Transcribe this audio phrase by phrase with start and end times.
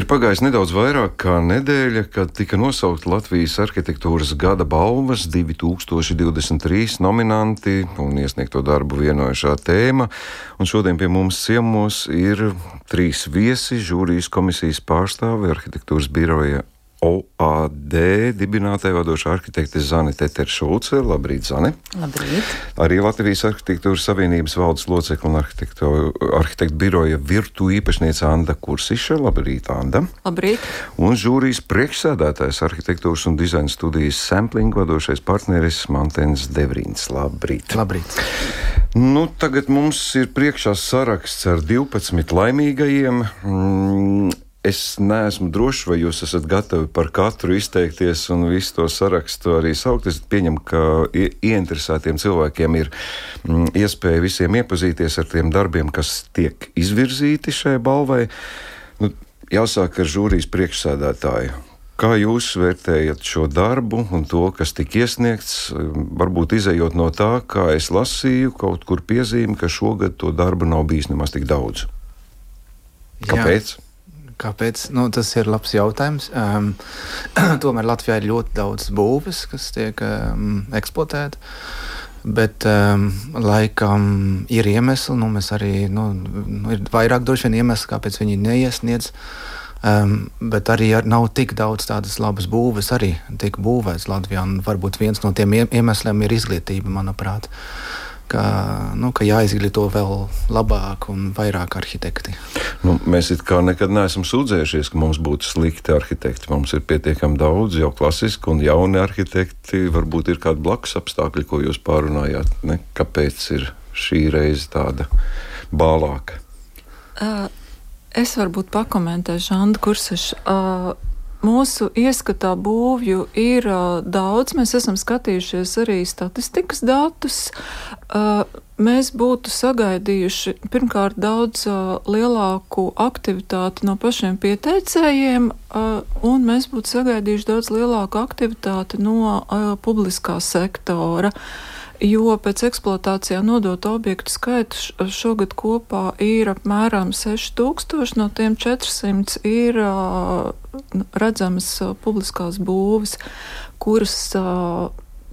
[0.00, 7.82] Ir pagājis nedaudz vairāk kā nedēļa, kad tika nosaukta Latvijas arhitektūras gada balvas 2023 nominanti
[8.00, 10.08] un iesniegto darbu vienojušā tēma.
[10.56, 12.54] Un šodien pie mums ciemos ir
[12.88, 16.64] trīs viesi- žūrijas komisijas pārstāvi, arhitektūras biroja
[17.00, 17.94] OAD
[18.36, 20.98] dibinātāja vadošā arhitekte Zane Teteršulce.
[21.00, 21.72] Labrīt, Zane!
[21.96, 22.50] Labrīt!
[22.80, 29.16] Arī Latvijas arhitektūras savienības valdes locekla un arhitektu biroja virtu īpašniece Anda Kursiša.
[29.24, 30.04] Labrīt, Anda!
[30.26, 30.66] Labrīt!
[31.00, 37.08] Un žūrijas priekšsēdētājs arhitektūras un dizaina studijas sampling vadošais partneris Mantens Devrīns.
[37.14, 37.72] Labrīt!
[37.80, 38.20] Labrīt!
[38.98, 43.24] Nu, tagad mums ir priekšā saraksts ar 12 laimīgajiem.
[43.46, 49.54] Mm, Es neesmu drošs, vai jūs esat gatavi par katru izteikties un visu to sarakstu
[49.56, 50.10] arī saukt.
[50.10, 50.82] Es pieņemu, ka
[51.16, 52.90] ieinteresētiem cilvēkiem ir
[53.48, 58.26] mm, iespēja visiem iepazīties ar tiem darbiem, kas tiek izvirzīti šai balvai.
[59.00, 59.14] Nu,
[59.48, 61.56] jāsāk ar žūrijas priekšsēdētāju.
[62.00, 65.70] Kā jūs vērtējat šo darbu un to, kas tika iesniegts?
[66.20, 70.84] Varbūt izējot no tā, kā es lasīju, kaut kur piezīme, ka šogad to darbu nav
[70.92, 71.88] bijis nemaz tik daudz.
[73.24, 73.78] Kāpēc?
[73.80, 73.89] Jā.
[74.40, 74.88] Kāpēc?
[74.96, 76.30] Nu, tas ir labs jautājums.
[76.32, 76.72] Um,
[77.62, 81.40] tomēr Latvijā ir ļoti daudz būves, kas tiek um, eksploatēta.
[82.20, 84.02] Bet um, laikam
[84.52, 89.12] ir iemesli, nu, mēs arī nu, nu, ir vairāk droši vien iemesli, kāpēc viņi neiesniedz.
[89.80, 94.44] Um, bet arī ar, nav tik daudz tādas labas būves, arī tika būvēts Latvijā.
[94.66, 97.48] Varbūt viens no tiem iemesliem ir izglītība, manuprāt.
[97.48, 97.99] Uh,
[98.30, 98.44] ka,
[98.98, 102.34] nu, ka jāizglīto vēl labāk un vairāk arhitekti.
[102.86, 106.50] Nu, mēs it kā nekad neesam sūdzējušies, ka mums būtu slikti arhitekti.
[106.52, 109.86] Mums ir pietiekami daudz jau klasiski un jauni arhitekti.
[109.92, 112.60] Varbūt ir kādi blakus apstākļi, ko jūs pārunājāt.
[112.66, 112.80] Ne?
[112.98, 115.08] Kāpēc ir šī reize tāda
[115.74, 116.38] bālāka?
[117.20, 117.46] Uh,
[118.16, 120.40] es varbūt pakomentēšu Andu Kursešu.
[120.46, 121.09] Uh,
[121.40, 124.52] Mūsu ieskatā būvju ir uh, daudz.
[124.58, 127.38] Mēs esam skatījušies arī statistikas datus.
[128.12, 128.44] Uh,
[128.76, 135.50] mēs būtu sagaidījuši pirmkārt daudz uh, lielāku aktivitāti no pašiem pieteicējiem,
[136.26, 139.44] un mēs būtu sagaidījuši daudz lielāku aktivitāti no
[139.84, 141.30] publiskā sektora.
[141.30, 149.40] Uh, jo pēc eksploatācijā nodotu objektu skaits šogad kopā ir apmēram 6000, no tiem 400
[149.48, 149.78] ir
[151.20, 151.68] redzamas
[152.04, 153.16] publiskās būvis,
[153.82, 154.16] kuras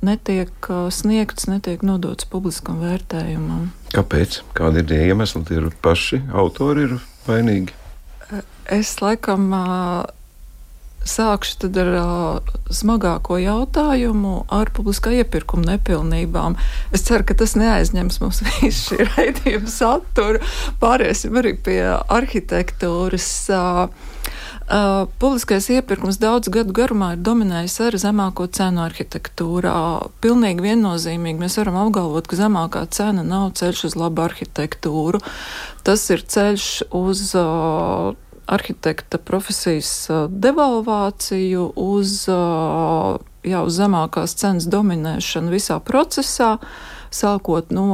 [0.03, 3.71] netiek sniegts, netiek nodots publiskam vērtējumam.
[3.95, 4.41] Kāpēc?
[4.57, 5.43] Kādi ir tie iemesli?
[5.47, 6.97] Tie ir paši autori ir
[7.27, 7.73] vainīgi.
[8.67, 9.49] Es laikam
[11.07, 16.57] Sākšu ar uh, smagāko jautājumu ar publiskā iepirkuma nepilnībām.
[16.95, 20.43] Es ceru, ka tas neaizņems mums visu šī raidījuma saturu.
[20.83, 23.31] Pāriesim arī pie arhitektūras.
[23.53, 24.13] Uh,
[24.67, 29.75] Uh, publiskais iepirkums daudz gadu garumā ir dominējis ar zemāko cenu arhitektūrā.
[30.19, 35.21] Pilnīgi viennozīmīgi mēs varam apgalvot, ka zemākā cena nav ceļš uz labu arhitektūru.
[35.87, 36.67] Tas ir ceļš
[36.99, 38.11] uz uh,
[38.47, 42.23] arhitekta profesijas devalvāciju, uz,
[43.43, 46.55] jā, uz zemākās cenas dominēšanu visā procesā,
[47.11, 47.89] sākot no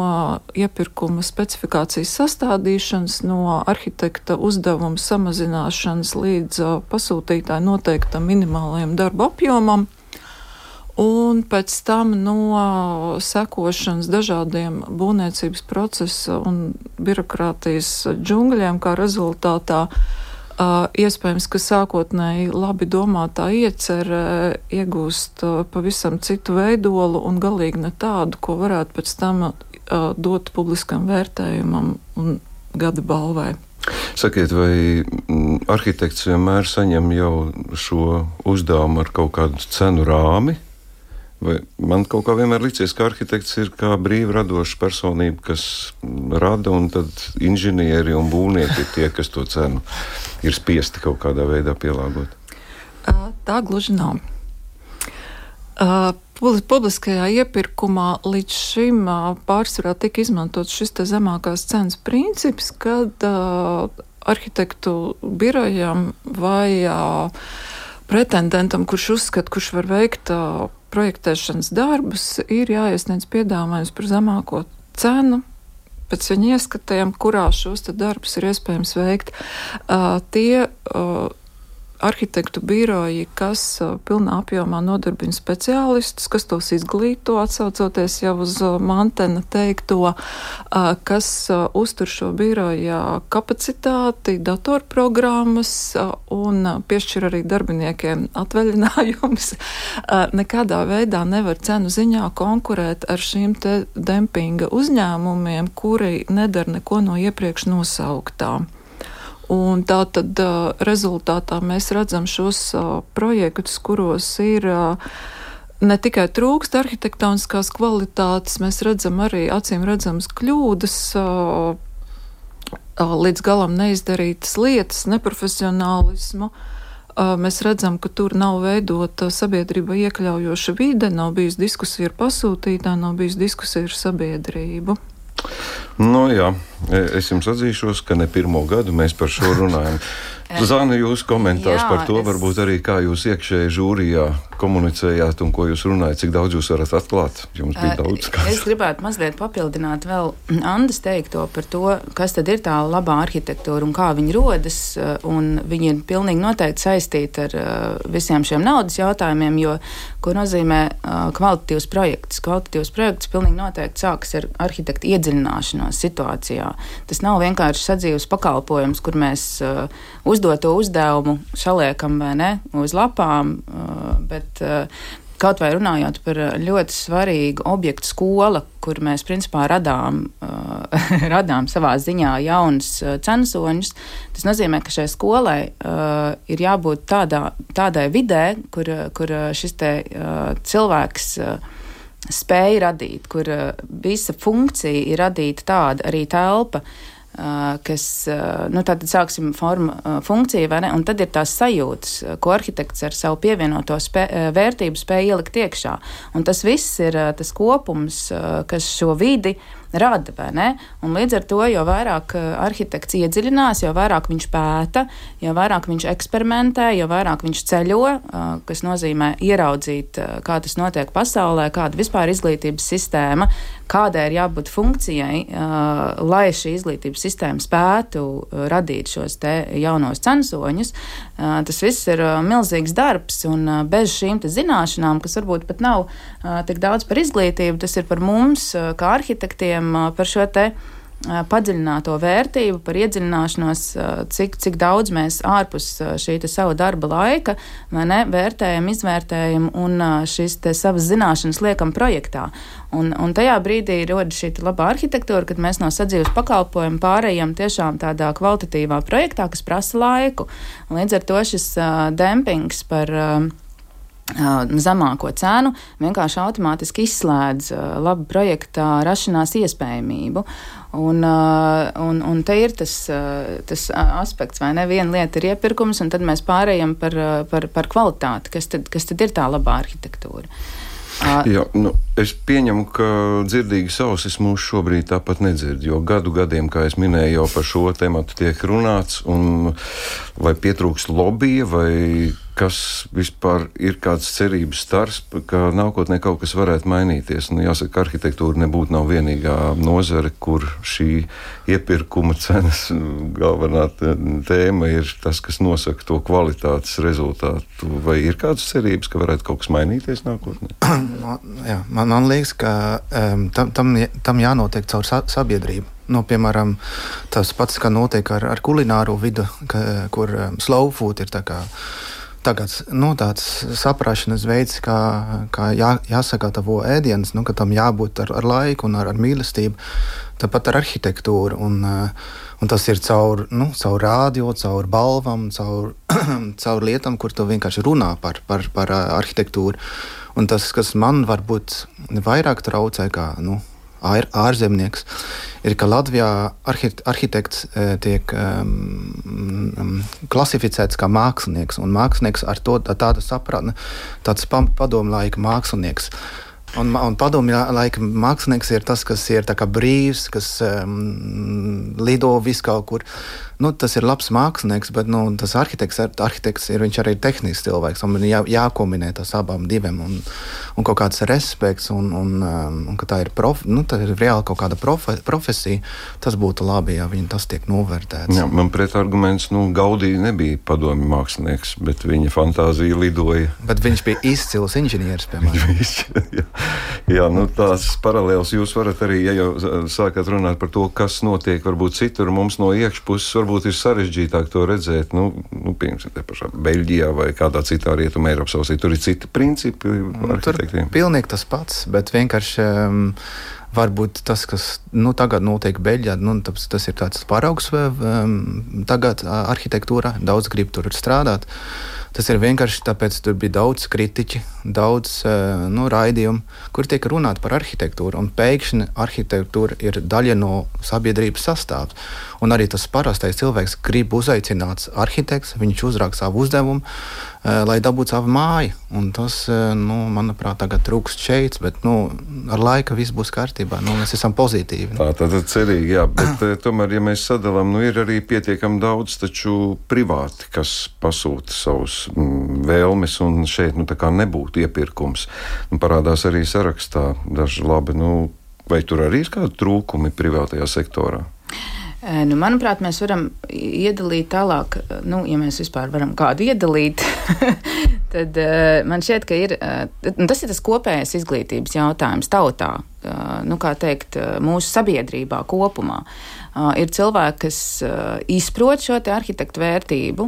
[0.57, 9.87] iepirkuma specifikācijas sastādīšanas, no arhitekta uzdevuma samazināšanas līdz pasūtītāja noteiktam minimālajam darba apjomam.
[11.01, 20.22] Un pēc tam no sekošanas dažādiem būvniecības procesa un birokrātijas džungļiem, kā rezultātā Uh,
[20.59, 25.43] iespējams, ka sākotnēji labi domātā iecerē iegūst
[25.73, 29.45] pavisam citu veidolu un galīgi ne tādu, ko varētu pēc tam
[30.17, 32.41] dot publiskam vērtējumam un
[32.73, 33.53] gada balvai.
[34.15, 37.33] Sakiet, vai mm, arhitekts vienmēr saņem jau
[37.75, 38.05] šo
[38.47, 40.55] uzdevumu ar kaut kādu cenu rāmi?
[41.43, 45.63] Vai man kaut kā vienmēr licies, ka arhitekts ir kā brīva radoša personība, kas
[46.39, 47.09] rada, un tad
[47.43, 49.81] inženieri un būvnieki ir tie, kas to cenu
[50.45, 52.31] ir spiesti kaut kādā veidā pielāgot.
[53.43, 54.21] Tā gluži nav.
[56.43, 59.03] Publiskajā iepirkumā līdz šim
[59.47, 63.25] pārsvarā tika izmantots šis zemākās cenas princips, kad
[64.23, 66.87] arhitektu birojam vai
[68.07, 70.31] pretendentam, kurš uzskata, kurš var veikt
[70.93, 74.63] projektēšanas darbus, ir jāiesniedz piedāvājums par zemāko
[74.99, 75.41] cenu.
[76.11, 81.31] Pēc viņa ieskatiem, kurā šos darbus ir iespējams veikt, uh, tie uh,
[82.03, 83.63] arhitektu biroji, kas
[84.07, 90.13] pilnā apjomā nodarbina speciālistus, kas tos izglīto, atsaucoties jau uz Mantena teikto,
[91.07, 91.29] kas
[91.73, 92.99] uztur šo biroja
[93.33, 95.73] kapacitāti, datorprogrammas
[96.33, 99.53] un piešķir arī darbiniekiem atvaļinājumus,
[100.35, 107.19] nekādā veidā nevar cenu ziņā konkurēt ar šīm te dempinga uzņēmumiem, kuri nedara neko no
[107.19, 108.67] iepriekš nosauktām.
[109.53, 110.39] Un tā tad
[110.81, 112.59] rezultātā mēs redzam šos
[113.13, 114.65] projektus, kuros ir
[115.83, 120.95] ne tikai trūkst arhitektoniskās kvalitātes, mēs redzam arī acīm redzamas kļūdas,
[122.97, 126.49] līdz galam neizdarītas lietas, neprofesionālismu.
[127.13, 133.19] Mēs redzam, ka tur nav veidota sabiedrība iekļaujoša vide, nav bijusi diskusija ar pasūtītāju, nav
[133.19, 134.97] bijusi diskusija ar sabiedrību.
[136.01, 136.49] Nu, jā,
[136.89, 139.99] es jums atzīšos, ka ne pirmo gadu mēs par šo runājam.
[140.61, 142.25] Zana, jūsu komentārs jā, par to, es...
[142.27, 144.25] varbūt arī kā jūs iekšēji žūrijā
[144.61, 147.41] komunicējāt un ko jūs runājat, cik daudz jūs varat atklāt?
[147.57, 148.29] Jums bija daudz.
[148.31, 148.51] Kāds.
[148.53, 150.31] Es gribētu mazliet papildināt vēl
[150.63, 151.81] Andas teikto par to,
[152.15, 154.77] kas tad ir tā labā arhitektūra un kā viņi rodas,
[155.27, 157.57] un viņi ir pilnīgi noteikti saistīti ar
[158.13, 159.75] visiem šiem naudas jautājumiem, jo,
[160.23, 160.81] ko nozīmē
[161.35, 162.39] kvalitatīvs projekts?
[162.45, 166.69] Kvalitatīvs projekts pilnīgi noteikti sākas ar arhitektu iedziļināšanos situācijā.
[167.09, 173.61] Tas nav vienkārši sadzīves pakalpojums, kur mēs uzdevām uzdoto uzdevumu saliekam vai ne uz lapām,
[173.63, 174.87] uh, bet uh,
[175.39, 181.03] kaut vai runājot par ļoti svarīgu objektu skola, kur mēs principā radām, uh,
[181.33, 183.93] radām savā ziņā jaunus uh, censoņus,
[184.35, 189.93] tas nozīmē, ka šai skolai uh, ir jābūt tādā, tādai vidē, kur, kur šis te
[190.03, 191.71] uh, cilvēks uh,
[192.27, 193.65] spēja radīt, kur uh,
[194.03, 197.12] visa funkcija ir radīta tāda arī telpa, uh,
[197.87, 198.05] kas,
[198.73, 203.17] nu, tātad sāksim forma funkciju, vai ne, un tad ir tās sajūtas, ko arhitekts ar
[203.17, 205.95] savu pievienoto spē, vērtību spēja ielikt iekšā.
[206.37, 208.27] Un tas viss ir tas kopums,
[208.69, 209.55] kas šo vidi
[209.93, 210.33] rada.
[211.03, 215.05] Un līdz ar to, jo vairāk eh, arhitekts iedziļinās, jo vairāk viņš pēta,
[215.43, 220.77] jo vairāk viņš eksperimentē, jo vairāk viņš ceļo, eh, kas nozīmē ieraudzīt, eh, kā tas
[220.79, 223.49] notiek pasaulē, kāda vispār izglītības sistēma,
[223.93, 225.39] kādai ir jābūt funkcijai,
[226.23, 228.23] lai šī izglītības sistēma spētu
[228.71, 229.37] radīt šos
[229.77, 230.93] jaunos censoņus.
[231.43, 236.05] Tas viss ir milzīgs darbs, un bez šīm zināšanām, kas varbūt pat nav
[236.69, 238.69] tik daudz par izglītību, tas ir par mums,
[238.99, 240.69] kā arhitektiem par šo te
[241.23, 243.83] padziļināto vērtību, par iedziļināšanos,
[244.33, 245.87] cik, cik daudz mēs ārpus
[246.19, 247.55] šī sava darba laika
[247.95, 252.49] ne, vērtējam, izvērtējam un šīs savas zināšanas liekam projektā.
[252.93, 257.97] Un, un tajā brīdī rodas šī labā arhitektūra, kad mēs no sadzīves pakalpojuma pārējām tiešām
[258.03, 260.49] tādā kvalitatīvā projektā, kas prasa laiku.
[260.93, 263.47] Līdz ar to šis uh, dempings par uh,
[264.23, 267.73] zemāko cenu vienkārši automātiski izslēdz
[268.03, 270.45] labu projekta rašanās iespējamību.
[270.93, 272.93] Un, un, un te ir tas,
[273.67, 274.85] tas aspekts, vai ne?
[274.87, 277.17] Viena lieta ir iepirkums, un tad mēs pārējām par,
[277.49, 280.47] par, par kvalitāti, kas tad, kas tad ir tā labā arhitektūra.
[281.23, 283.07] Jā, nu, es pieņemu, ka
[283.45, 287.83] dzirdīgas ausis mūs šobrīd tāpat nedzird, jo gadu gadiem, kā jau minēju, jau par šo
[287.97, 289.21] tēmu tiek runāts.
[290.43, 292.77] Vai pietrūkst lobby, vai kas
[293.13, 295.19] vispār ir kāds cerības stars,
[295.49, 297.49] ka nākotnē kaut kas varētu mainīties.
[297.53, 301.23] Nu, jāsaka, arhitektūra nebūtu nav vienīgā nozare, kur šī
[301.73, 302.85] iepirkuma cenas
[303.37, 303.87] galvenā
[304.47, 307.89] tēma ir tas, kas nosaka to kvalitātes rezultātu.
[308.05, 310.75] Vai ir kādas cerības, ka varētu kaut kas mainīties nākotnē?
[311.71, 312.75] Jā, man, man liekas, ka
[313.09, 315.89] um, tam, tam, tam jānotiek caur sa sabiedrību.
[316.13, 316.75] Nu, piemēram,
[317.31, 321.41] tas pats, kā notiek ar, ar kulināro vidu, ka, kur um, slow food ir tā
[321.47, 321.63] kā
[322.43, 323.43] tagad nu, tāds
[323.79, 324.97] saprāšanas veids, kā,
[325.53, 329.75] kā jā, jāsagatavo ēdienas, nu, ka tam jābūt ar, ar laiku un ar, ar mīlestību.
[330.43, 331.59] Tāpat ar arhitektūru.
[331.63, 332.31] Un, uh,
[332.61, 335.93] un tas ir caur, nu, caur rādio, caur balvām, caur,
[336.63, 339.79] caur lietām, kur tu vienkārši runā par, par, par uh, arhitektūru.
[340.39, 341.83] Un tas, kas man varbūt
[342.25, 343.61] vairāk traucē, kā nu,
[344.03, 345.05] ār, ārzemnieks,
[345.63, 346.29] ir, ka Latvijā
[346.67, 350.01] arhitekts e, tiek um,
[350.33, 353.75] klasificēts kā mākslinieks, un mākslinieks ar to tādu sapratni,
[354.27, 356.11] tāds padomu laika mākslinieks.
[356.79, 362.85] Un, un padomju laika mākslinieks ir tas, kas ir brīvs, kas um, lido vis kaut
[362.89, 363.03] kur.
[363.63, 368.03] nu, tas ir labs mākslinieks, bet nu, tas arhitekts, arhitekts ir, ir tehnisks cilvēks.
[368.09, 370.17] Man ir jā, jākombinē tas abām diviem, un,
[370.75, 374.15] un kaut kāds respekts, un, un, um, un ka tā ir, prof, nu, tā ir
[374.19, 375.83] reāli kaut kāda profe, profesija.
[376.23, 378.35] Tas būtu labi, ja viņi tas tiek novērtēts.
[378.35, 383.53] Jā, man pretarguments, nu, Gaudī nebija padomju mākslinieks, bet viņa fantāzija lidoja.
[383.69, 385.79] Bet viņš bija izcils inženieris, piemēram.
[386.39, 386.45] jā,
[387.19, 389.49] jā nu, tās paralēlas jūs varat arī, ja jau
[389.91, 394.65] sākat runāt par to, kas notiek varbūt citur mums no iekšpuses, varbūt ir sarežģītāk to
[394.69, 395.15] redzēt.
[395.17, 398.77] Nu, nu, piemēram, te pašā Beļģijā vai kādā citā rietuma Eiropas valstī.
[398.81, 399.91] Tur ir citi principi.
[399.91, 400.61] Nu, tur
[400.93, 402.63] pilnīgi tas pats, bet vienkārši.
[402.63, 403.03] Um,
[403.73, 410.19] varbūt tas, kas nu, tagad notiek Beļģijā, nu, tas ir tāds paraugs um, tagad arhitektūrā.
[410.21, 411.47] Daudz grib tur strādāt.
[412.13, 416.43] Tas ir vienkārši tāpēc, ka tur bija daudz kritiķi, daudz uh, nu, raidījumu,
[416.75, 418.21] kur tiek runāts par arhitektūru.
[418.37, 420.51] Pēkšņi arhitektūra ir daļa no
[420.85, 421.97] sabiedrības sastāvs.
[422.45, 426.85] Un arī tas parastais cilvēks grib uzaicināt arhitekts, viņš uzraksta savu uzdevumu,
[427.43, 428.71] lai dabūtu savu māju.
[428.95, 432.11] Un tas, uh, nu, manuprāt, tagad trūkst šeit, bet nu,
[432.53, 433.81] ar laiku viss būs kārtībā.
[433.83, 434.95] Nu, mēs esam pozitīvi.
[434.99, 436.05] Tā tad cerīgi, jā.
[436.07, 442.05] Bet tomēr, ja mēs sadalām, nu, ir arī pietiekami daudz taču privāti, kas pasūta savus
[442.13, 443.87] mm, vēlmes, un šeit nu,
[444.23, 445.27] nebūtu iepirkums.
[445.73, 447.97] Un parādās arī sarakstā daži labi.
[447.97, 448.13] Nu,
[448.69, 451.25] vai tur arī ir kādi trūkumi privātajā sektorā?
[452.03, 454.75] Nu, manuprāt, mēs varam iedalīt tālāk,
[455.07, 456.99] nu, ja mēs vispār varam kādu iedalīt,
[458.13, 458.39] tad
[458.89, 459.55] man šķiet, ka ir,
[460.01, 462.73] tas ir tas kopējais izglītības jautājums tautā,
[463.47, 466.03] nu, teikt, mūsu sabiedrībā kopumā.
[466.77, 467.57] Ir cilvēki, kas
[468.29, 470.27] izprot šo arhitektu vērtību.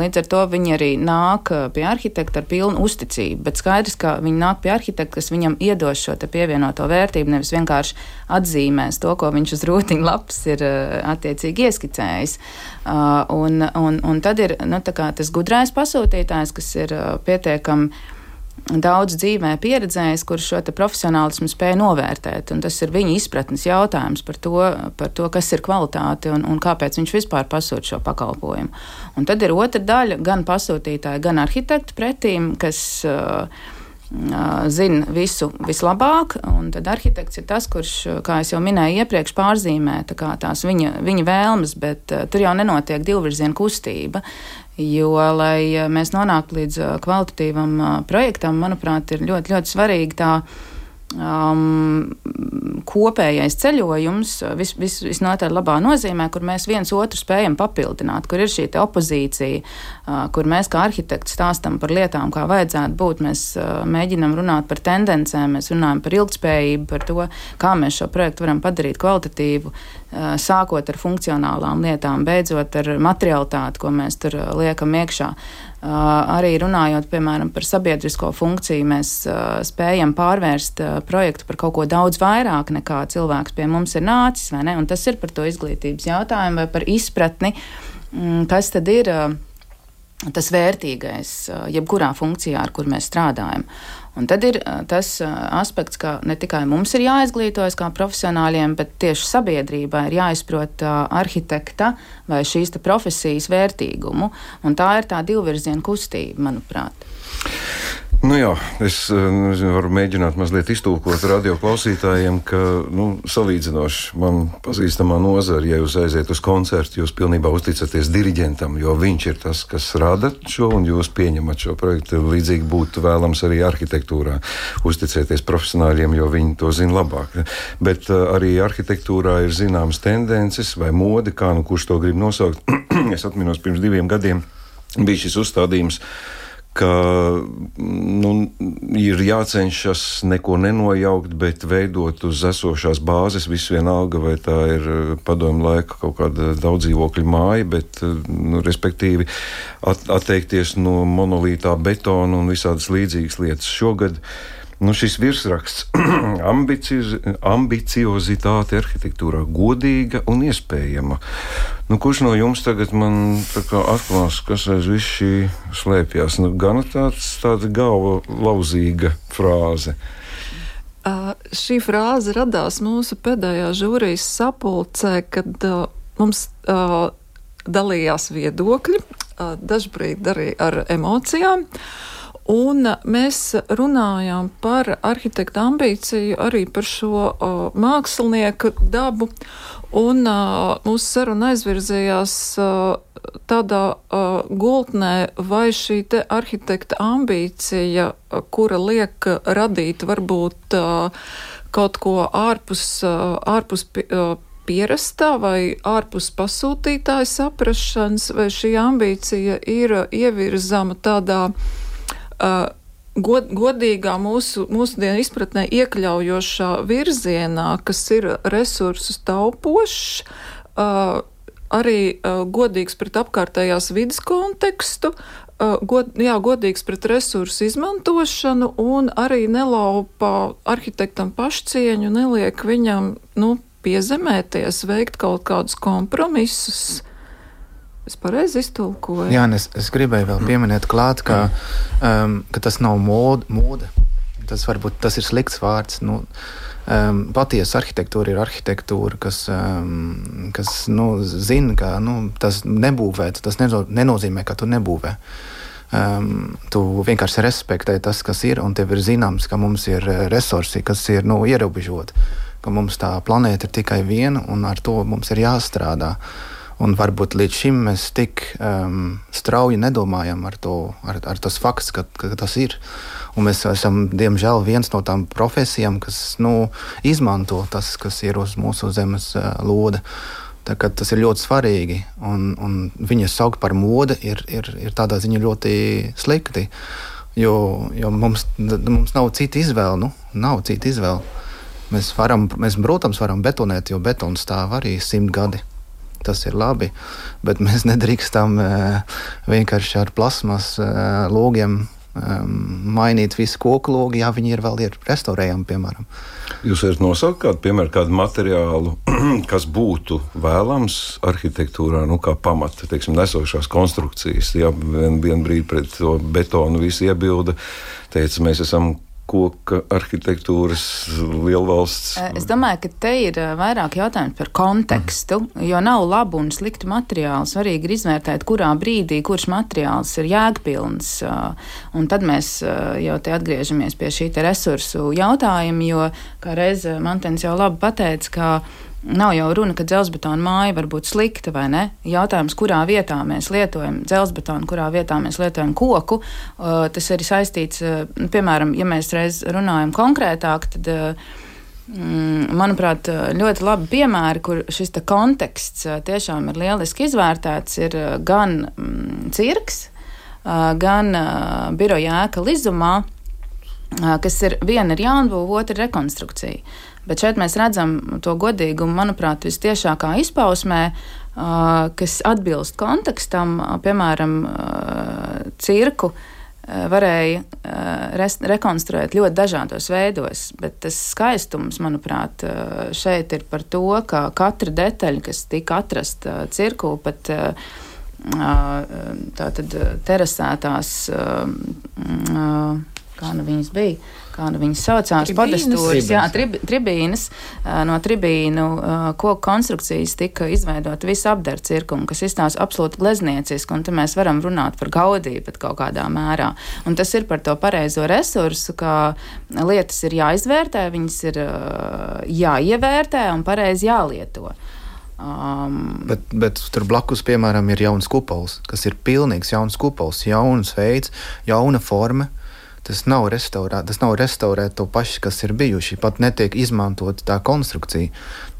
[0.00, 3.44] Līdz ar to viņi arī nāk pie arhitekta ar pilnu uzticību.
[3.46, 7.98] Bet skaidrs, ka viņi nāk pie arhitekta, kas viņam iedos šo pievienoto vērtību, nevis vienkārši
[8.34, 12.38] atzīmēs to, ko viņš uz rūtiņa lapas ir attiecīgi ieskicējis.
[13.30, 16.96] Un, un, un tad ir nu, tas gudrais pasūtītājs, kas ir
[17.26, 18.18] pietiekami
[18.68, 22.52] daudz dzīvē pieredzējis, kurš šo profesionālismu spēja novērtēt.
[22.62, 24.56] Tas ir viņa izpratnes jautājums par to,
[25.00, 28.70] par to kas ir kvalitāte un, un kāpēc viņš vispār pasūta šo pakalpojumu.
[29.18, 33.46] Un tad ir otra daļa gan pasūtītāja, gan arhitektu pretīm, kas uh,
[34.10, 36.34] zina visu vislabāk,
[36.74, 37.92] tad arhitekts ir tas, kurš,
[38.26, 43.54] kā jau minēju iepriekš, pārzīmē tā tās viņa, viņa vēlmes, bet tur jau nenotiek divvirziena
[43.54, 44.24] kustība.
[44.80, 50.32] Jo, lai mēs nonāktu līdz kvalitatīvam projektam, manuprāt, ir ļoti, ļoti svarīgi tā
[51.16, 52.10] um,
[52.86, 58.50] kopējais ceļojums, vis, vis, visnotaļ labā nozīmē, kur mēs viens otru spējam papildināt, kur ir
[58.50, 63.24] šī opozīcija, uh, kur mēs kā arhitekti stāstam par lietām, kā vajadzētu būt.
[63.26, 67.26] Mēs uh, mēģinam runāt par tendencēm, mēs runājam par ilgspējību, par to,
[67.60, 73.82] kā mēs šo projektu varam padarīt kvalitatīvu, uh, sākot ar funkcionālām lietām, beidzot ar materialitāti,
[73.82, 75.34] ko mēs tur liekam iekšā.
[75.80, 79.12] Arī runājot piemēram, par sabiedrisko funkciju, mēs
[79.64, 84.52] spējam pārvērst projektu par kaut ko daudz vairāk nekā cilvēks pie mums ir nācis.
[84.90, 87.54] Tas ir par to izglītības jautājumu vai par izpratni,
[88.12, 89.08] mm, kas tad ir
[90.36, 91.32] tas vērtīgais
[91.72, 93.64] jebkurā funkcijā, ar kur mēs strādājam.
[94.20, 94.58] Un tad ir
[94.90, 100.84] tas aspekts, ka ne tikai mums ir jāizglītojas kā profesionāļiem, bet tieši sabiedrībai ir jāizprot
[100.84, 101.94] arhitekta
[102.28, 104.28] vai šīs profesijas vērtīgumu.
[104.68, 107.08] Un tā ir tā divvirziena kustība, manuprāt.
[108.20, 108.50] Nu jā,
[108.84, 112.58] es eh, nezinu, varu mēģināt mazliet iztūkot radio klausītājiem, ka
[112.92, 118.92] nu, salīdzinoši man pazīstamā nozara, ja jūs aiziet uz koncertu, jūs pilnībā uzticaties diriģentam, jo
[119.00, 122.20] viņš ir tas, kas rada šo un jūs pieņemat šo projektu.
[122.26, 124.36] Līdzīgi būtu vēlams arī arhitektūrā
[124.84, 127.38] uzticēties profesionāļiem, jo viņi to zina labāk.
[127.80, 132.60] Bet uh, arī arhitektūrā ir zināmas tendences vai mode, kā nu kurš to grib nosaukt.
[133.16, 134.44] es atminos pirms diviem gadiem
[134.98, 136.00] bija šis uzstādījums
[136.76, 136.90] ka
[137.78, 138.30] nu,
[138.94, 143.48] ir jācenšas neko nenojaukt, bet veidot uz esošās bāzes.
[143.50, 148.62] Viss vienalga, vai tā ir eh, padomju laika kaut kāda daudzdzīvokļa māja, bet eh, nu,
[148.66, 149.26] respektīvi
[149.82, 153.74] at, atteikties no monolītā betona un visādas līdzīgas lietas.
[153.80, 154.22] Šogad
[154.80, 155.86] nu, šis virsraksts-
[157.54, 161.20] ambiciozitāte arhitektūrā, godīga un iespējama.
[161.90, 165.32] Nu, kurš no jums tagad man atklās, kas aiz vis šī
[165.76, 166.40] slēpjas?
[166.40, 169.96] Nu, gan tāds, tāda galva lauzīga frāze.
[171.00, 175.88] Uh, šī frāze radās mūsu pēdējā žūrijas sapulcē, kad uh,
[176.20, 177.08] mums uh,
[177.64, 181.64] dalījās viedokļi, uh, dažbrīd arī ar emocijām.
[182.50, 183.38] Un mēs
[183.78, 189.28] runājām par arhitekta ambīciju, arī par šo uh, mākslinieku dabu.
[189.94, 198.80] Un uh, mūsu saruna aizvirzījās uh, tādā uh, gultnē, vai šī arhitekta ambīcija, uh, kura
[198.82, 201.28] liek radīt varbūt uh,
[201.70, 204.32] kaut ko ārpus, uh, ārpus uh,
[204.66, 211.79] pierastā vai ārpus pasūtītāja saprašanas, vai šī ambīcija ir ievirzama tādā uh,
[213.16, 220.22] god, godīgā mūsu, mūsdienu izpratnē iekļaujošā virzienā, kas ir resursus taupošs,
[220.76, 221.20] uh,
[221.70, 229.10] arī uh, godīgs pret apkārtējās vidas kontekstu, uh, god, jā, godīgs pret resursu izmantošanu un
[229.18, 237.00] arī nelaupa arhitektam pašcieņu, neliek viņam, nu, piezemēties, veikt kaut kādus kompromisus.
[238.10, 239.28] Es pareizi iztulkoju.
[239.30, 241.44] Jā, es, es gribēju vēl pieminēt, klāt, ka,
[242.02, 243.46] um, ka tas nav mode.
[243.46, 243.86] mode.
[244.50, 246.00] Tas varbūt tas ir slikts vārds.
[246.02, 246.16] Nu,
[246.90, 253.62] um, patiesa arhitektūra ir arhitektūra, kas, um, kas nu, zina, ka nu, tas nebūvēt, tas
[253.62, 255.14] neno, nenozīmē, ka tu nebūvē.
[255.94, 260.02] Um, tu vienkārši respektē tas, kas ir, un tev ir zināms, ka mums ir
[260.34, 264.98] resursi, kas ir nu, ierobežoti, ka mums tā planēta ir tikai viena, un ar to
[265.06, 266.16] mums ir jāstrādā.
[266.18, 271.58] Uh, Un varbūt līdz šim mēs tik um, strauji nedomājam ar to, ar, ar tas
[271.60, 272.78] fakts, ka, ka tas ir.
[273.36, 276.70] Un mēs esam, diemžēl, viens no tām profesijām, kas nu,
[277.04, 280.00] izmanto tas, kas ir uz mūsu zemes uh, lodes.
[280.70, 285.40] Tas ir ļoti svarīgi, un, un viņa saukt par modi ir, ir, ir tādā ziņā
[285.42, 285.72] ļoti
[286.20, 286.68] slikti.
[287.36, 287.54] Jo,
[287.96, 289.98] jo mums, mums nav cita izvēle.
[290.00, 291.24] Nu, nav cita izvēle.
[291.90, 295.64] Mēs, varam, mēs, protams, varam betonēt, jo betons stāv arī simt gadi
[296.26, 296.90] tas ir labi,
[297.46, 301.82] bet mēs nedrīkstam uh, vienkārši ar plasmas uh, logiem
[302.14, 302.54] um,
[302.96, 306.08] mainīt visu koku logu, ja viņi ir vēl ir restaurējami, piemēram.
[306.66, 308.94] Jūs varat nosaukt kādu, piemēram, kādu materiālu,
[309.50, 310.96] kas būtu vēlams
[311.26, 314.54] arhitektūrā, nu, kā pamata, teiksim, nesošās konstrukcijas.
[314.58, 317.56] Jā, vien, vien brīdi pret to betonu visi iebilda,
[318.12, 318.94] teica, mēs esam
[319.30, 320.84] koka arhitektūras
[321.20, 322.16] lielvalsts?
[322.36, 325.66] Es domāju, ka te ir vairāk jautājums par kontekstu, mm.
[325.70, 327.48] jo nav labu un sliktu materiālu.
[327.48, 331.12] Svarīgi ir izvērtēt, kurā brīdī kurš materiāls ir jēgpilns.
[331.96, 332.52] Un tad mēs
[333.04, 336.06] jau te atgriežamies pie šī resursu jautājuma, jo,
[336.42, 338.30] kā reiz Mantens jau labi pateica,
[339.02, 341.84] Nav jau runa, ka dzelzbetona māja var būt slikta vai ne.
[342.04, 347.80] Jautājums, kurā vietā mēs lietojam dzelzbetonu, kurā vietā mēs lietojam koku, uh, tas ir saistīts,
[347.80, 350.90] uh, piemēram, ja mēs reiz runājam konkrētāk, tad.
[350.90, 351.38] Uh,
[351.88, 353.08] mm, Manuprāt,
[353.40, 359.86] ļoti labi piemēri, kur šis konteksts tiešām ir lieliski izvērtēts, ir gan mm, cirks,
[360.80, 361.10] gan
[361.76, 362.94] biroja ēka Lizumā,
[364.24, 366.62] kas ir viena ir jaunbūva, otra ir rekonstrukcija.
[367.08, 370.82] Bet šeit mēs redzam to godīgumu, manuprāt, vistiešākā izpausmē,
[371.96, 374.36] kas atbilst kontekstam, piemēram,
[375.62, 376.12] cirku
[376.70, 377.40] varēja
[378.50, 382.44] rekonstruēt ļoti dažādos veidos, bet tas skaistums, manuprāt,
[382.94, 387.32] šeit ir par to, ka katra detaļa, kas tika atrasta cirku, pat
[389.40, 390.94] tātad terasētās,
[393.20, 393.96] kā nu viņas bija,
[394.34, 397.28] kā nu viņas saucās, podestūras, jā, trib, tribīnas.
[397.88, 398.66] No tribīnu
[399.20, 404.42] koku konstrukcijas tika izveidota visa apdara cirkuma, kas izstāsta absolūti gleznieciski, un te mēs varam
[404.44, 406.52] runāt par gaudību pat kaut kādā mērā.
[406.88, 409.14] Un tas ir par to pareizo resursu, ka
[409.54, 411.40] lietas ir jāizvērtē, viņas ir
[412.40, 414.52] jāievērtē un pareizi jālieto.
[415.20, 420.72] Um, bet, bet tur blakus, piemēram, ir jauns kupols, kas ir pilnīgs jauns kupols, jauns
[420.78, 421.12] veids,
[421.48, 422.30] jauna forma.
[422.86, 425.98] Tas nav restaurēt, tas nav restaurēt to pašu, kas ir bijuši.
[426.00, 428.08] Pat netiek izmantota tā konstrukcija.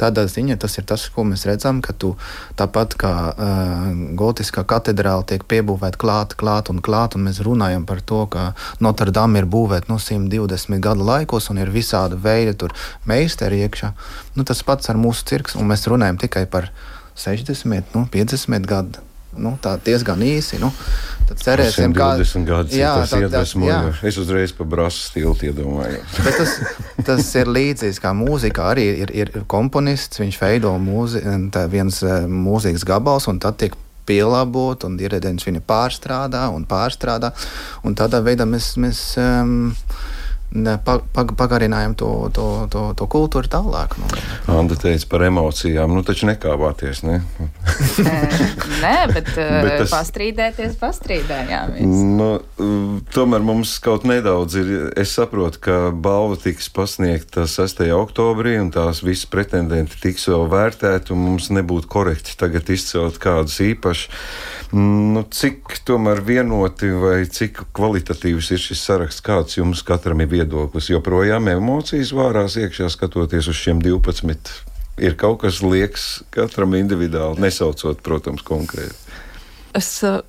[0.00, 2.12] Tādā ziņā tas ir tas, ko mēs redzam, ka tu
[2.60, 3.88] tāpat kā uh,
[4.20, 8.50] gotiskā katedrāle tiek piebūvēta klāt, klāt un klāt, un mēs runājam par to, ka
[8.84, 12.68] Notre Dame ir būvēta no 120 gadu laikos un ir visāda veida
[13.08, 13.94] meistari iekšā.
[14.36, 16.68] Nu, tas pats ar mūsu cirks, un mēs runājam tikai par
[17.16, 20.58] 60, nu, 50 gadu nu, diezgan īsi.
[20.62, 20.70] Nu,
[21.28, 24.06] tad cerēsim, ka 20 gadus jā, tas iedvesmojoši.
[24.10, 26.16] Es uzreiz pa brasu stilu iedomājos.
[26.38, 26.56] tas,
[27.06, 28.70] tas ir līdzīgs kā mūzika.
[28.74, 31.22] Arī ir, ir komponists, viņš veido mūzi,
[31.70, 33.76] viens eh, mūzikas gabals un tad tiek
[34.10, 37.30] pielāgot, un ierēdienis viņa pārstrādā un pārstrādā.
[37.86, 39.70] Un tādā veidā mēs, mēs um,
[40.50, 43.94] pagarinājam to, to, to, to kultūru tālāk.
[44.00, 44.08] Nu.
[44.50, 47.20] Anda teica par emocijām, nu taču nekāvāties, ne?
[48.82, 49.30] Nē, bet,
[49.64, 49.92] bet tas...
[49.92, 52.02] pastrīdēties, pastrīdējāmies.
[52.18, 52.30] Nu,
[53.14, 57.86] tomēr mums kaut nedaudz ir, es saprotu, ka balva tiks pasniegta 6.
[57.94, 63.60] oktobrī un tās visas pretendenti tiks vēl vērtēti un mums nebūtu korekti tagad izcelt kādus
[63.70, 64.10] īpašus.
[64.70, 70.92] Nu, cik tomēr vienoti vai cik kvalitatīvs ir šis saraksts, kāds jums katram ir viedoklis?
[70.92, 74.52] Joprojām emocijas vārās iekšā skatoties uz šiem 12.
[75.02, 78.94] Ir kaut kas liekas katram individuāli, nesaucot, protams, konkrēti.
[79.74, 80.20] Es uh,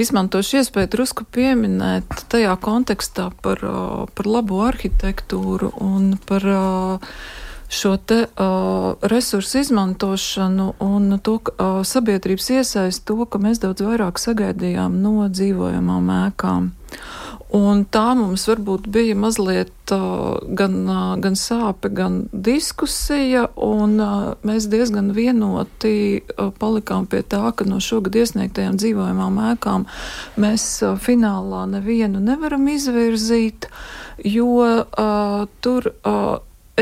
[0.00, 7.14] izmantošu iespēju drusku pieminēt tajā kontekstā par, uh, par labu arhitektūru un par uh,
[7.72, 14.20] šo te uh, resursu izmantošanu un to uh, sabiedrības iesaist to, ka mēs daudz vairāk
[14.20, 16.68] sagaidījām no dzīvojamām ēkām.
[17.56, 24.28] Un tā mums varbūt bija mazliet uh, gan, uh, gan sāpe, gan diskusija, un uh,
[24.44, 26.20] mēs diezgan vienoti
[26.60, 29.88] palikām pie tā, ka no šogad iesniegtajām dzīvojamām ēkām
[30.44, 33.72] mēs finālā nevienu nevaram izvirzīt,
[34.28, 34.56] jo
[35.64, 35.94] tur.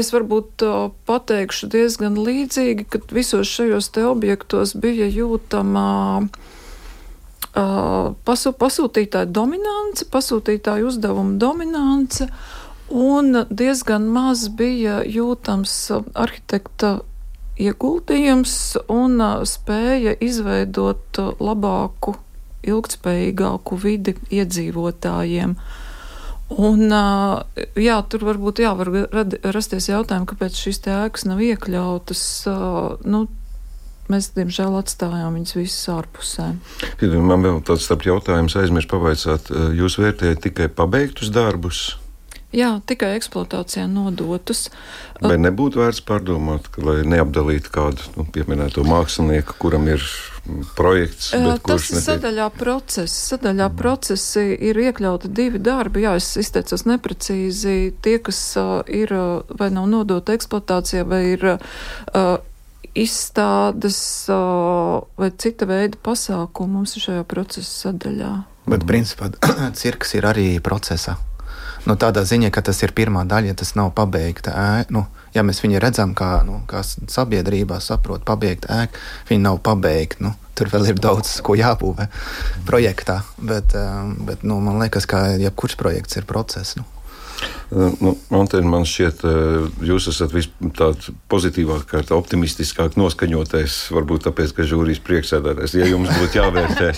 [0.00, 0.62] Es varbūt
[1.08, 5.88] pateikšu diezgan līdzīgi, ka visos šajos te objektos bija jūtama
[6.24, 12.30] uh, pasu, pasūtītāja dominance, pasūtītāja uzdevuma dominance,
[12.88, 15.76] un diezgan maz bija jūtams
[16.24, 16.94] arhitekta
[17.60, 18.56] ieguldījums
[18.88, 19.20] un
[19.52, 22.16] spēja izveidot labāku,
[22.72, 25.56] ilgtspējīgāku vidi iedzīvotājiem.
[25.60, 25.79] Uh,
[26.50, 26.90] Un,
[27.78, 28.90] jā, tur varbūt jā, var
[29.54, 32.22] rasties jautājumi, kāpēc šīs ēkas nav iekļautas.
[33.06, 33.22] Nu,
[34.10, 36.48] mēs, diemžēl, atstājām viņus visas ārpusē.
[37.22, 39.52] Man vēl tāds jautājums aizmirst pavaicāt.
[39.78, 41.84] Jūs vērtējat tikai pabeigtus darbus?
[42.50, 44.64] Jā, tikai eksploatācijā nodotus.
[45.22, 50.02] Vai nebūtu vērts pārdomāt, ka, lai neapdalītu kādu nu, pieminēto mākslinieku, kuram ir
[50.74, 51.30] projekts?
[51.62, 53.14] Tas ir sadaļā process.
[53.30, 53.78] Sadaļā mm.
[53.78, 56.02] procesi ir iekļauti divi darbi.
[56.08, 57.94] Jā, es izteicos neprecīzi.
[58.02, 59.14] Tie, kas uh, ir
[59.54, 62.34] vai nav nodota eksploatācijā, vai ir uh,
[62.98, 68.36] izstādes uh, vai cita veida pasākumi mums ir šajā procesa sadaļā.
[68.66, 69.30] Bet, principā,
[69.86, 71.20] cirks ir arī procesā
[71.88, 74.94] nu, tādā ziņā, ka tas ir pirmā daļa, ja tas nav pabeigta ēka.
[74.96, 80.24] Nu, ja mēs viņu redzam, kā, nu, kā sabiedrībā saprot, pabeigta ēka, viņa nav pabeigta.
[80.26, 82.10] Nu, tur vēl ir daudz ko jābūvē
[82.68, 86.76] projektā, bet, um, bet nu, man liekas, ka jebkurš projekts ir process.
[86.80, 86.86] Nu.
[87.70, 89.22] Nu, Antēn, man šķiet,
[89.86, 90.32] jūs esat
[90.74, 93.76] tāds pozitīvāk, optimistiskāk noskaņotais.
[93.94, 96.90] Varbūt tāpēc, ka žūrijas priekšsēdētājs, ja jums būtu jāvērtē,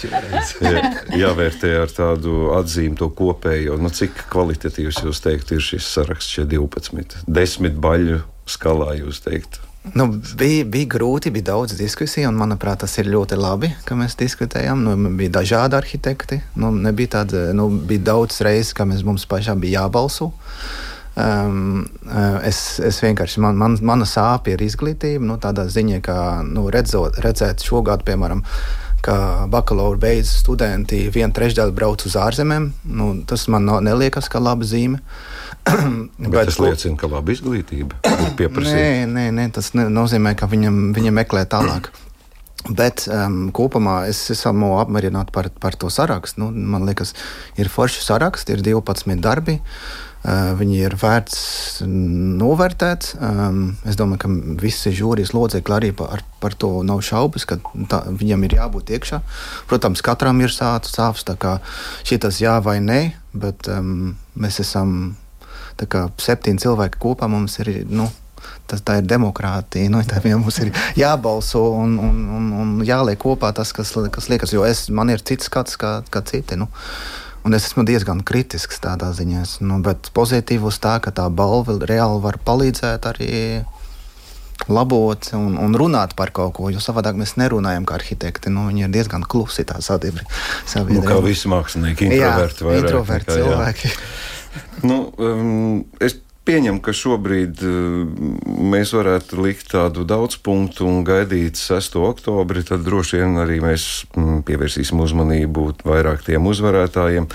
[1.22, 6.48] jāvērtē ar tādu atzīmi to kopējo, nu, cik kvalitatīvs jūs teikt ir šis saraksts, šie
[6.48, 9.71] 12, desmit baļu skalā jūs teiktu.
[9.82, 10.06] Nu,
[10.38, 14.84] bija, bija grūti, bija daudz diskusiju, un manuprāt, tas ir ļoti labi, ka mēs diskutējām.
[14.86, 16.38] Nu, bija dažādi arhitekti.
[16.54, 16.70] Nu,
[17.10, 20.30] tāda, nu, bija daudz reizes, ka mēs, mums pašām bija jābalso.
[21.12, 21.82] Um,
[22.46, 26.16] es, es vienkārši, man, man, mana sāpe ir izglītība, nu, tādā ziņā, ka
[26.46, 28.40] nu, redzot, redzēt šogad, piemēram,
[29.02, 29.16] ka
[29.50, 32.70] bakalaura beidz studenti viena trešdaļa brauc uz ārzemēm.
[32.86, 35.02] Nu, tas man neliekas kā laba zīme.
[36.22, 38.78] Bet, Bet tas liecina, ka laba izglītība ir pieprasīta.
[38.78, 41.92] Nē, nē, nē, tas nozīmē, ka viņam, viņam meklē tālāk.
[42.70, 46.44] Bet um, kopumā es esmu apmierināts par, par to sarakstu.
[46.44, 47.10] Nu, man liekas,
[47.58, 49.58] ir forši saraksts, ir 12 darbi.
[50.22, 51.38] Uh, viņi ir vērts
[51.82, 53.08] novērtēt.
[53.18, 54.30] Um, es domāju, ka
[54.62, 57.58] visi žūrijas locekļi arī par, par to nav šaubas, ka
[57.90, 59.18] tā, viņam ir jābūt iekšā.
[59.66, 61.56] Protams, katram ir sāpes, sāpes tā kā
[62.06, 63.00] šis jā vai nē,
[63.34, 65.16] bet um, mēs esam
[66.22, 67.72] septiņi cilvēki kopā mums ir.
[67.90, 68.10] Nu,
[68.66, 69.90] Tas, tā ir demokrātija.
[69.92, 74.54] Nu, tā mums ir jābalso un, un, un, un jāliek kopā tas, kas, kas liekas.
[74.54, 76.58] Jo es, man ir cits skats kā, kā citi.
[76.58, 76.66] Nu.
[77.42, 79.44] Un es esmu diezgan kritisks tādā ziņā.
[79.66, 83.32] Nu, bet pozitīvi uz tā, ka tā balva reāli var palīdzēt arī
[84.70, 86.70] labot un, un runāt par kaut ko.
[86.70, 88.52] Jo savādāk mēs nerunājam kā arhitekti.
[88.54, 90.28] Nu, viņi ir diezgan klusi tā sabiedrība.
[90.86, 92.68] Nu, kā visi mākslinieki, introverti.
[92.68, 93.90] Jā, introverti cilvēki.
[93.90, 94.06] Jā.
[94.82, 96.20] Nu, um, es
[96.52, 97.62] pieņemu, ka šobrīd
[98.72, 101.96] mēs varētu likt tādu daudz punktu un gaidīt 6.
[102.02, 107.28] oktobri, tad droši vien arī mēs mm, pievērsīsim uzmanību vairāk tiem uzvarētājiem.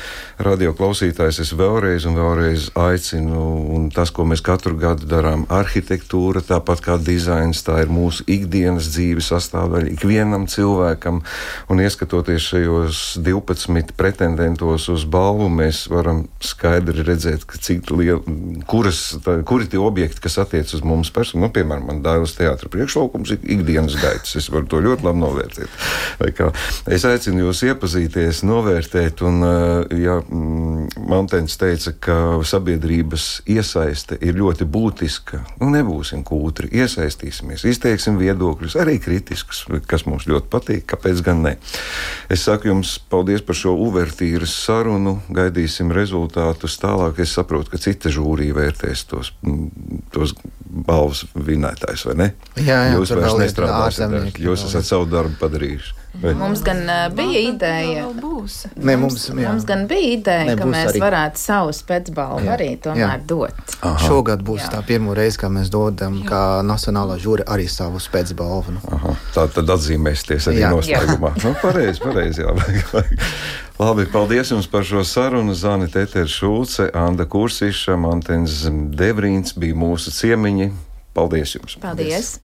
[0.45, 3.41] Radio klausītājs es vēlreiz un vēlreiz aicinu,
[3.73, 8.91] un tas, ko mēs katru gadu darām, arhitektūra, tāpat kā dizains, tā ir mūsu ikdienas
[8.93, 11.23] dzīves sastāvdaļa ikvienam cilvēkam,
[11.73, 18.21] un ieskatoties šajos 12 pretendentos uz balvu, mēs varam skaidri redzēt, cik liela,
[18.69, 22.71] kuras, tā, kuri tie objekti, kas attiec uz mums personu, nu, piemēram, man dāvāts teātris
[22.73, 24.35] priekšlaukums, ir ikdienas gaitas.
[24.39, 26.43] Es varu to ļoti labi novērtēt.
[26.93, 29.43] Es aicinu jūs iepazīties, novērtēt, un
[29.97, 32.17] ja mm, Mantens teica, ka
[32.47, 40.27] sabiedrības iesaiste ir ļoti būtiska, nu nebūsim kūtri, iesaistīsimies, izteiksim viedokļus, arī kritiskus, kas mums
[40.29, 41.55] ļoti patīk, kāpēc gan ne.
[42.33, 47.21] Es saku jums paldies par šo uvertīras sarunu, gaidīsim rezultātus tālāk.
[47.23, 49.33] Es saprotu, ka cita žūrija vērtēs tos,
[50.13, 50.33] tos
[50.65, 52.27] balvas vinētājus, vai ne?
[52.57, 55.95] Jā, jā jūs vairs nestrādājat, jūs esat savu darbu padarījuši.
[56.21, 56.33] Vai?
[56.33, 58.05] Mums gan uh, bija ideja,
[58.75, 59.35] ne, mums, jā.
[59.37, 61.01] mums gan bija ideja ka mēs arī.
[61.03, 63.25] varētu savu spēcbalvu arī tomēr jā.
[63.29, 63.75] dot.
[63.85, 63.99] Aha.
[64.01, 64.71] Šogad būs jā.
[64.73, 66.29] tā pirmā reize, kad mēs dodam, jā.
[66.31, 68.79] kā Nacionālā žūra arī savu spēcbalvu.
[68.79, 69.13] Nu.
[69.35, 70.73] Tā tad atzīmēsties arī jā.
[70.73, 71.35] noslēgumā.
[71.45, 72.47] nu, pareizi, pareizi.
[73.77, 75.53] Labi, paldies jums par šo sarunu.
[75.53, 78.63] Zani Tetera Šulce, Anda Kursiša, Mantens
[78.97, 80.71] Devrīns bija mūsu ciemiņi.
[81.17, 81.77] Paldies jums!
[81.81, 82.13] Paldies!
[82.13, 82.35] paldies.